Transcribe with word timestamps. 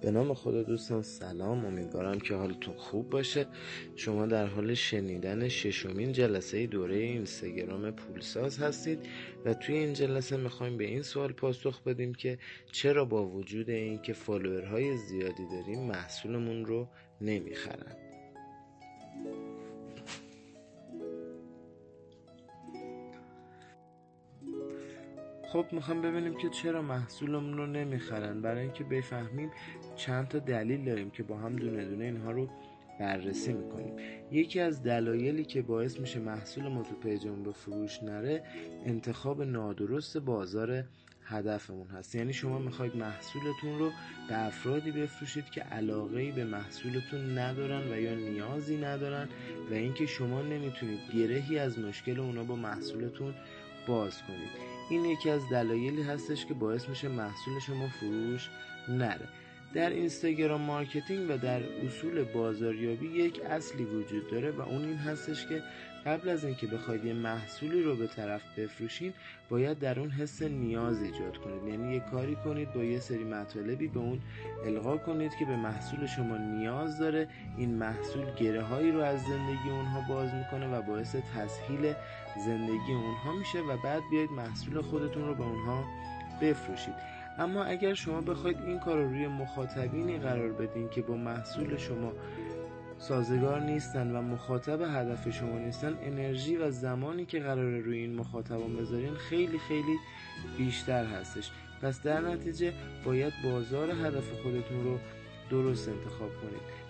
به 0.00 0.10
نام 0.10 0.34
خدا 0.34 0.62
دوستان 0.62 1.02
سلام. 1.02 1.64
امیدوارم 1.64 2.20
که 2.20 2.34
حالتون 2.34 2.74
خوب 2.74 3.10
باشه. 3.10 3.46
شما 3.96 4.26
در 4.26 4.46
حال 4.46 4.74
شنیدن 4.74 5.48
ششمین 5.48 6.12
جلسه 6.12 6.66
دوره 6.66 6.96
اینستاگرام 6.96 7.90
پولساز 7.90 8.58
هستید 8.58 8.98
و 9.44 9.54
توی 9.54 9.74
این 9.74 9.92
جلسه 9.92 10.36
می‌خوایم 10.36 10.76
به 10.76 10.84
این 10.84 11.02
سوال 11.02 11.32
پاسخ 11.32 11.82
بدیم 11.82 12.14
که 12.14 12.38
چرا 12.72 13.04
با 13.04 13.26
وجود 13.26 13.70
اینکه 13.70 14.12
فالوورهای 14.12 14.96
زیادی 14.96 15.46
داریم 15.52 15.80
محصولمون 15.80 16.64
رو 16.64 16.88
نمی‌خرن 17.20 17.96
خب 25.52 25.66
می‌خوام 25.72 26.02
ببینیم 26.02 26.34
که 26.34 26.48
چرا 26.48 26.82
محصولمون 26.82 27.56
رو 27.56 27.66
نمی‌خرن. 27.66 28.40
برای 28.40 28.62
اینکه 28.62 28.84
بفهمیم 28.84 29.50
چند 29.96 30.28
تا 30.28 30.38
دلیل 30.38 30.84
داریم 30.84 31.10
که 31.10 31.22
با 31.22 31.36
هم 31.36 31.56
دونه 31.56 31.84
دونه 31.84 32.04
اینها 32.04 32.30
رو 32.30 32.48
بررسی 33.00 33.52
می‌کنیم. 33.52 33.96
یکی 34.32 34.60
از 34.60 34.82
دلایلی 34.82 35.44
که 35.44 35.62
باعث 35.62 36.00
میشه 36.00 36.20
محصول 36.20 36.68
ما 36.68 36.82
تو 36.82 36.94
پیجمون 36.94 37.42
به 37.42 37.52
فروش 37.52 38.02
نره 38.02 38.42
انتخاب 38.84 39.42
نادرست 39.42 40.18
بازار 40.18 40.84
هدفمون 41.24 41.86
هست. 41.86 42.14
یعنی 42.14 42.32
شما 42.32 42.58
می‌خواید 42.58 42.96
محصولتون 42.96 43.78
رو 43.78 43.90
به 44.28 44.46
افرادی 44.46 44.90
بفروشید 44.90 45.44
که 45.44 45.60
علاقه 45.60 46.32
به 46.32 46.44
محصولتون 46.44 47.38
ندارن 47.38 47.92
و 47.92 48.00
یا 48.00 48.14
نیازی 48.14 48.76
ندارن 48.76 49.28
و 49.70 49.74
اینکه 49.74 50.06
شما 50.06 50.42
نمی‌تونید 50.42 51.00
گرهی 51.14 51.58
از 51.58 51.78
مشکل 51.78 52.20
اونا 52.20 52.44
با 52.44 52.56
محصولتون 52.56 53.34
باز 53.86 54.22
کنید. 54.22 54.79
این 54.90 55.04
یکی 55.04 55.30
از 55.30 55.48
دلایلی 55.48 56.02
هستش 56.02 56.46
که 56.46 56.54
باعث 56.54 56.88
میشه 56.88 57.08
محصول 57.08 57.58
شما 57.58 57.88
فروش 57.88 58.48
نره. 58.88 59.28
در 59.74 59.90
اینستاگرام 59.90 60.60
marketing 60.60 61.30
و 61.30 61.38
در 61.38 61.62
اصول 61.86 62.24
بازاریابی 62.24 63.06
یک 63.06 63.40
اصلی 63.40 63.84
وجود 63.84 64.30
داره 64.30 64.50
و 64.50 64.60
اون 64.60 64.84
این 64.84 64.96
هستش 64.96 65.46
که 65.46 65.62
قبل 66.06 66.28
از 66.28 66.44
اینکه 66.44 66.66
بخواید 66.66 67.04
یه 67.04 67.12
محصولی 67.12 67.82
رو 67.82 67.96
به 67.96 68.06
طرف 68.06 68.42
بفروشین 68.58 69.12
باید 69.50 69.78
در 69.78 70.00
اون 70.00 70.10
حس 70.10 70.42
نیاز 70.42 71.02
ایجاد 71.02 71.36
کنید. 71.36 71.64
یعنی 71.64 71.94
یه 71.94 72.00
کاری 72.00 72.36
کنید 72.44 72.72
با 72.72 72.84
یه 72.84 72.98
سری 72.98 73.24
مطالبی 73.24 73.88
به 73.88 74.00
اون 74.00 74.20
القا 74.64 74.96
کنید 74.96 75.36
که 75.38 75.44
به 75.44 75.56
محصول 75.56 76.06
شما 76.06 76.36
نیاز 76.36 76.98
داره. 76.98 77.28
این 77.56 77.74
محصول 77.74 78.34
گره 78.34 78.62
هایی 78.62 78.92
رو 78.92 79.00
از 79.00 79.20
زندگی 79.22 79.70
اونها 79.70 80.00
باز 80.08 80.34
می‌کنه 80.34 80.78
و 80.78 80.82
باعث 80.82 81.16
تسهیل 81.16 81.94
زندگی 82.46 82.92
اونها 82.92 83.32
میشه 83.38 83.60
و 83.60 83.76
بعد 83.84 84.02
بیاید 84.10 84.30
محصول 84.30 84.80
خودتون 84.80 85.26
رو 85.26 85.34
به 85.34 85.42
اونها 85.42 85.84
بفروشید. 86.42 86.94
اما 87.38 87.64
اگر 87.64 87.94
شما 87.94 88.20
بخواید 88.20 88.58
این 88.60 88.78
کار 88.78 88.96
رو 88.96 89.08
روی 89.08 89.28
مخاطبینی 89.28 90.18
قرار 90.18 90.52
بدین 90.52 90.88
که 90.88 91.02
با 91.02 91.14
محصول 91.14 91.76
شما 91.76 92.12
سازگار 93.00 93.60
نیستن 93.60 94.16
و 94.16 94.22
مخاطب 94.22 94.80
هدف 94.80 95.30
شما 95.30 95.58
نیستن 95.58 95.98
انرژی 96.02 96.56
و 96.56 96.70
زمانی 96.70 97.26
که 97.26 97.40
قراره 97.40 97.80
روی 97.80 97.98
این 97.98 98.14
مخاطبان 98.14 98.76
بذارین 98.76 99.14
خیلی 99.14 99.58
خیلی 99.58 99.96
بیشتر 100.58 101.04
هستش. 101.04 101.50
پس 101.82 102.02
در 102.02 102.20
نتیجه 102.20 102.72
باید 103.04 103.32
بازار 103.44 103.90
هدف 103.90 104.30
خودتون 104.42 104.84
رو 104.84 104.98
درست 105.50 105.88
انتخاب 105.88 106.30
کنید. 106.40 106.80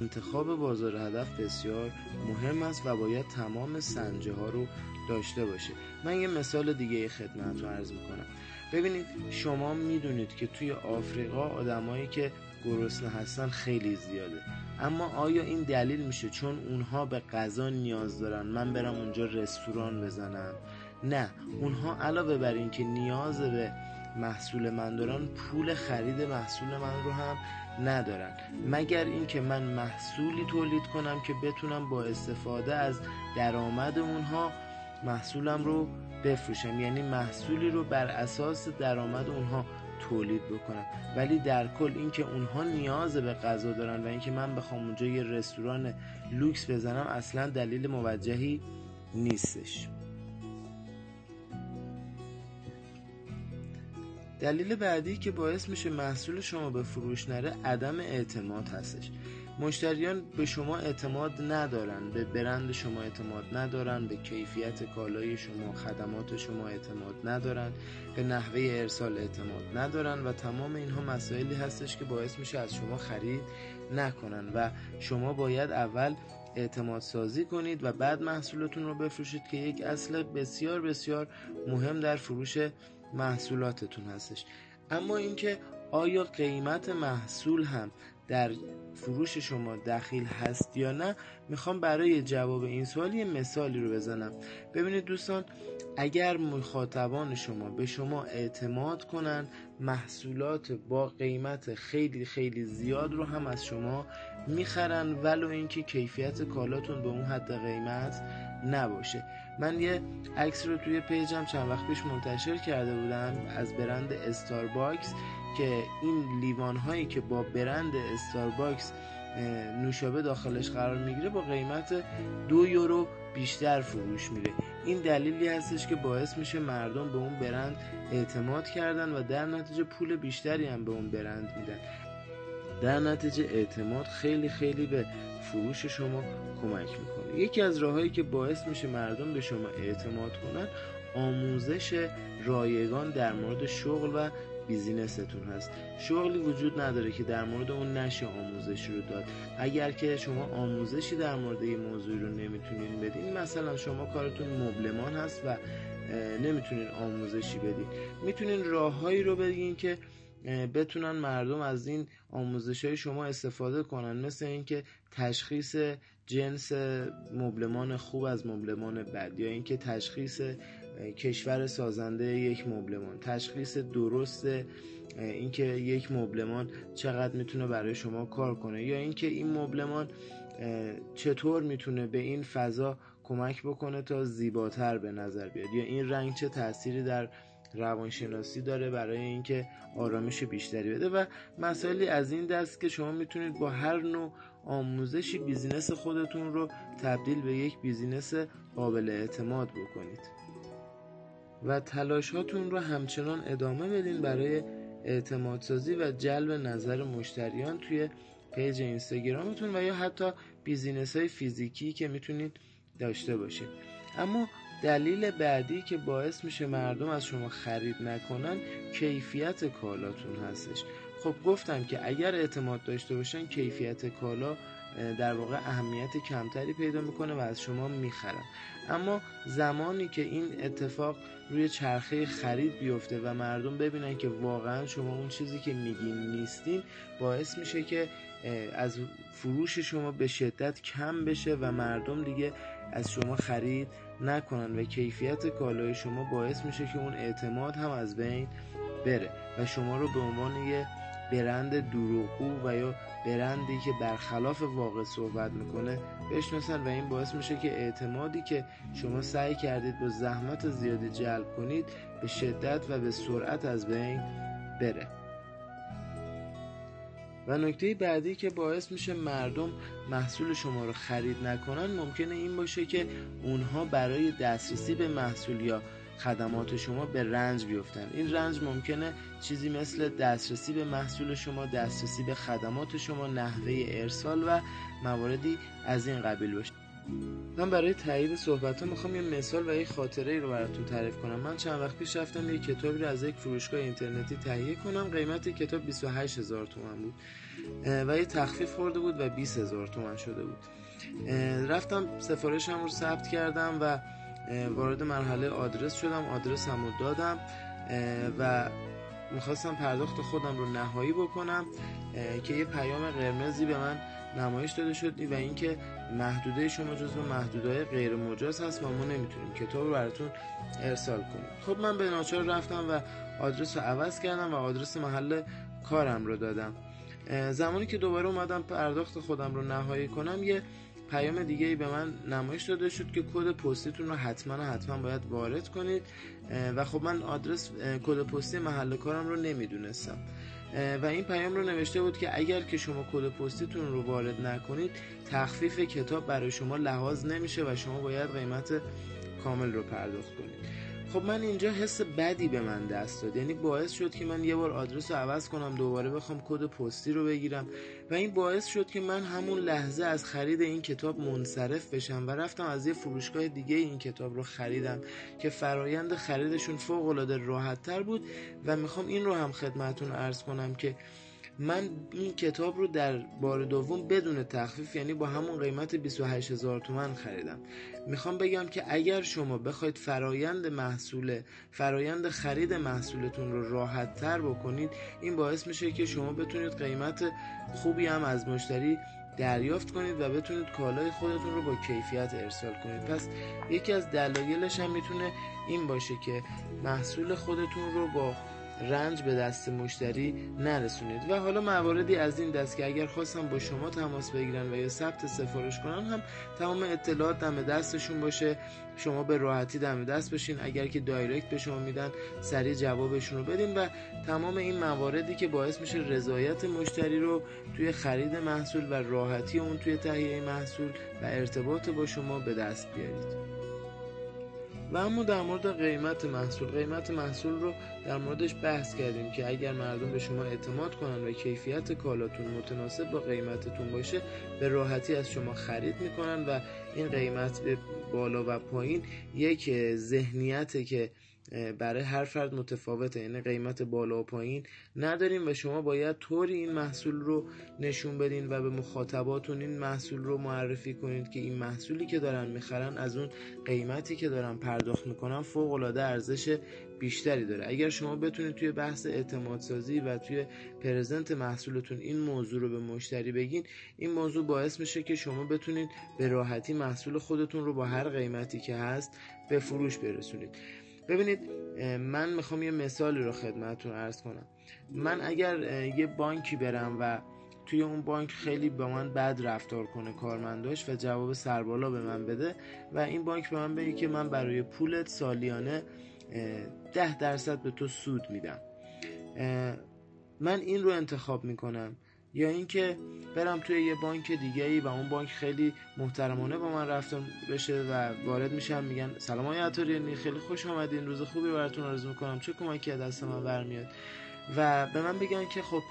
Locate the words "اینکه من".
29.04-29.62, 44.06-44.54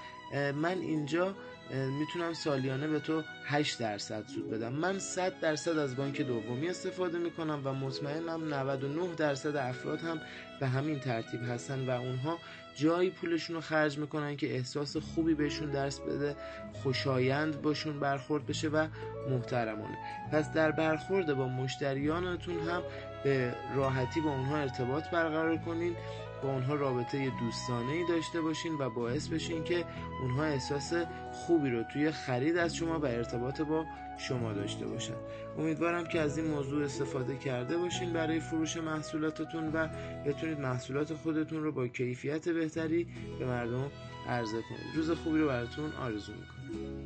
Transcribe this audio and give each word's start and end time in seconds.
من 0.54 0.78
اینجا 0.78 1.34
می‌تونم 1.70 2.32
سالیانه 2.32 2.88
به 2.88 3.00
تو 3.00 3.22
8 3.44 3.78
درصد 3.78 4.24
سود 4.26 4.50
بدم. 4.50 4.72
من 4.72 4.98
100 4.98 5.40
درصد 5.40 5.78
از 5.78 5.96
بانک 5.96 6.20
دومی 6.20 6.68
استفاده 6.68 7.18
می‌کنم 7.18 7.60
و 7.64 7.72
مطمئنم 7.72 8.54
99 8.54 9.14
درصد 9.14 9.56
افراد 9.56 10.00
هم 10.00 10.20
به 10.60 10.66
همین 10.66 11.00
ترتیب 11.00 11.42
هستن 11.42 11.86
و 11.86 11.90
اونها 11.90 12.38
جایی 12.74 13.10
پولشون 13.10 13.56
رو 13.56 13.62
خرج 13.62 13.98
می‌کنن 13.98 14.36
که 14.36 14.54
احساس 14.54 14.96
خوبی 14.96 15.34
بهشون 15.34 15.70
درس 15.70 16.00
بده 16.00 16.36
خوشایند 16.82 17.62
باشون 17.62 18.00
برخورد 18.00 18.46
بشه 18.46 18.68
و 18.68 18.86
محترمانه. 19.30 19.98
پس 20.32 20.52
در 20.52 20.70
برخورد 20.70 21.34
با 21.34 21.48
مشتریانتون 21.48 22.60
هم 22.60 22.82
به 23.24 23.54
راحتی 23.74 24.20
با 24.20 24.30
اونها 24.30 24.56
ارتباط 24.56 25.10
برقرار 25.10 25.56
کنین. 25.56 25.96
با 26.44 26.52
اونها 26.52 26.74
رابطه 26.74 27.32
دوستانه 27.40 27.92
ای 27.92 28.06
داشته 28.06 28.40
باشین 28.40 28.74
و 28.78 28.90
باعث 28.90 29.28
بشین 29.28 29.64
که 29.64 29.84
اونها 30.22 30.44
احساس 30.44 30.92
خوبی 31.32 31.70
رو 31.70 31.82
توی 31.82 32.10
خرید 32.10 32.56
از 32.56 32.76
شما 32.76 32.98
و 32.98 33.06
ارتباط 33.06 33.60
با 33.60 33.84
شما 34.18 34.52
داشته 34.52 34.86
باشن. 34.86 35.14
امیدوارم 35.58 36.06
که 36.06 36.20
از 36.20 36.38
این 36.38 36.46
موضوع 36.46 36.84
استفاده 36.84 37.36
کرده 37.36 37.76
باشین 37.76 38.12
برای 38.12 38.40
فروش 38.40 38.76
محصولاتتون 38.76 39.72
و 39.72 39.88
بتونید 40.26 40.60
محصولات 40.60 41.14
خودتون 41.14 41.62
رو 41.62 41.72
با 41.72 41.88
کیفیت 41.88 42.48
بهتری 42.48 43.06
به 43.38 43.46
مردم 43.46 43.90
عرضه 44.28 44.62
کنید. 44.62 44.96
روز 44.96 45.10
خوبی 45.10 45.38
رو 45.38 45.46
براتون 45.46 45.92
آرزو 45.92 46.32
می‌کنم. 46.32 47.03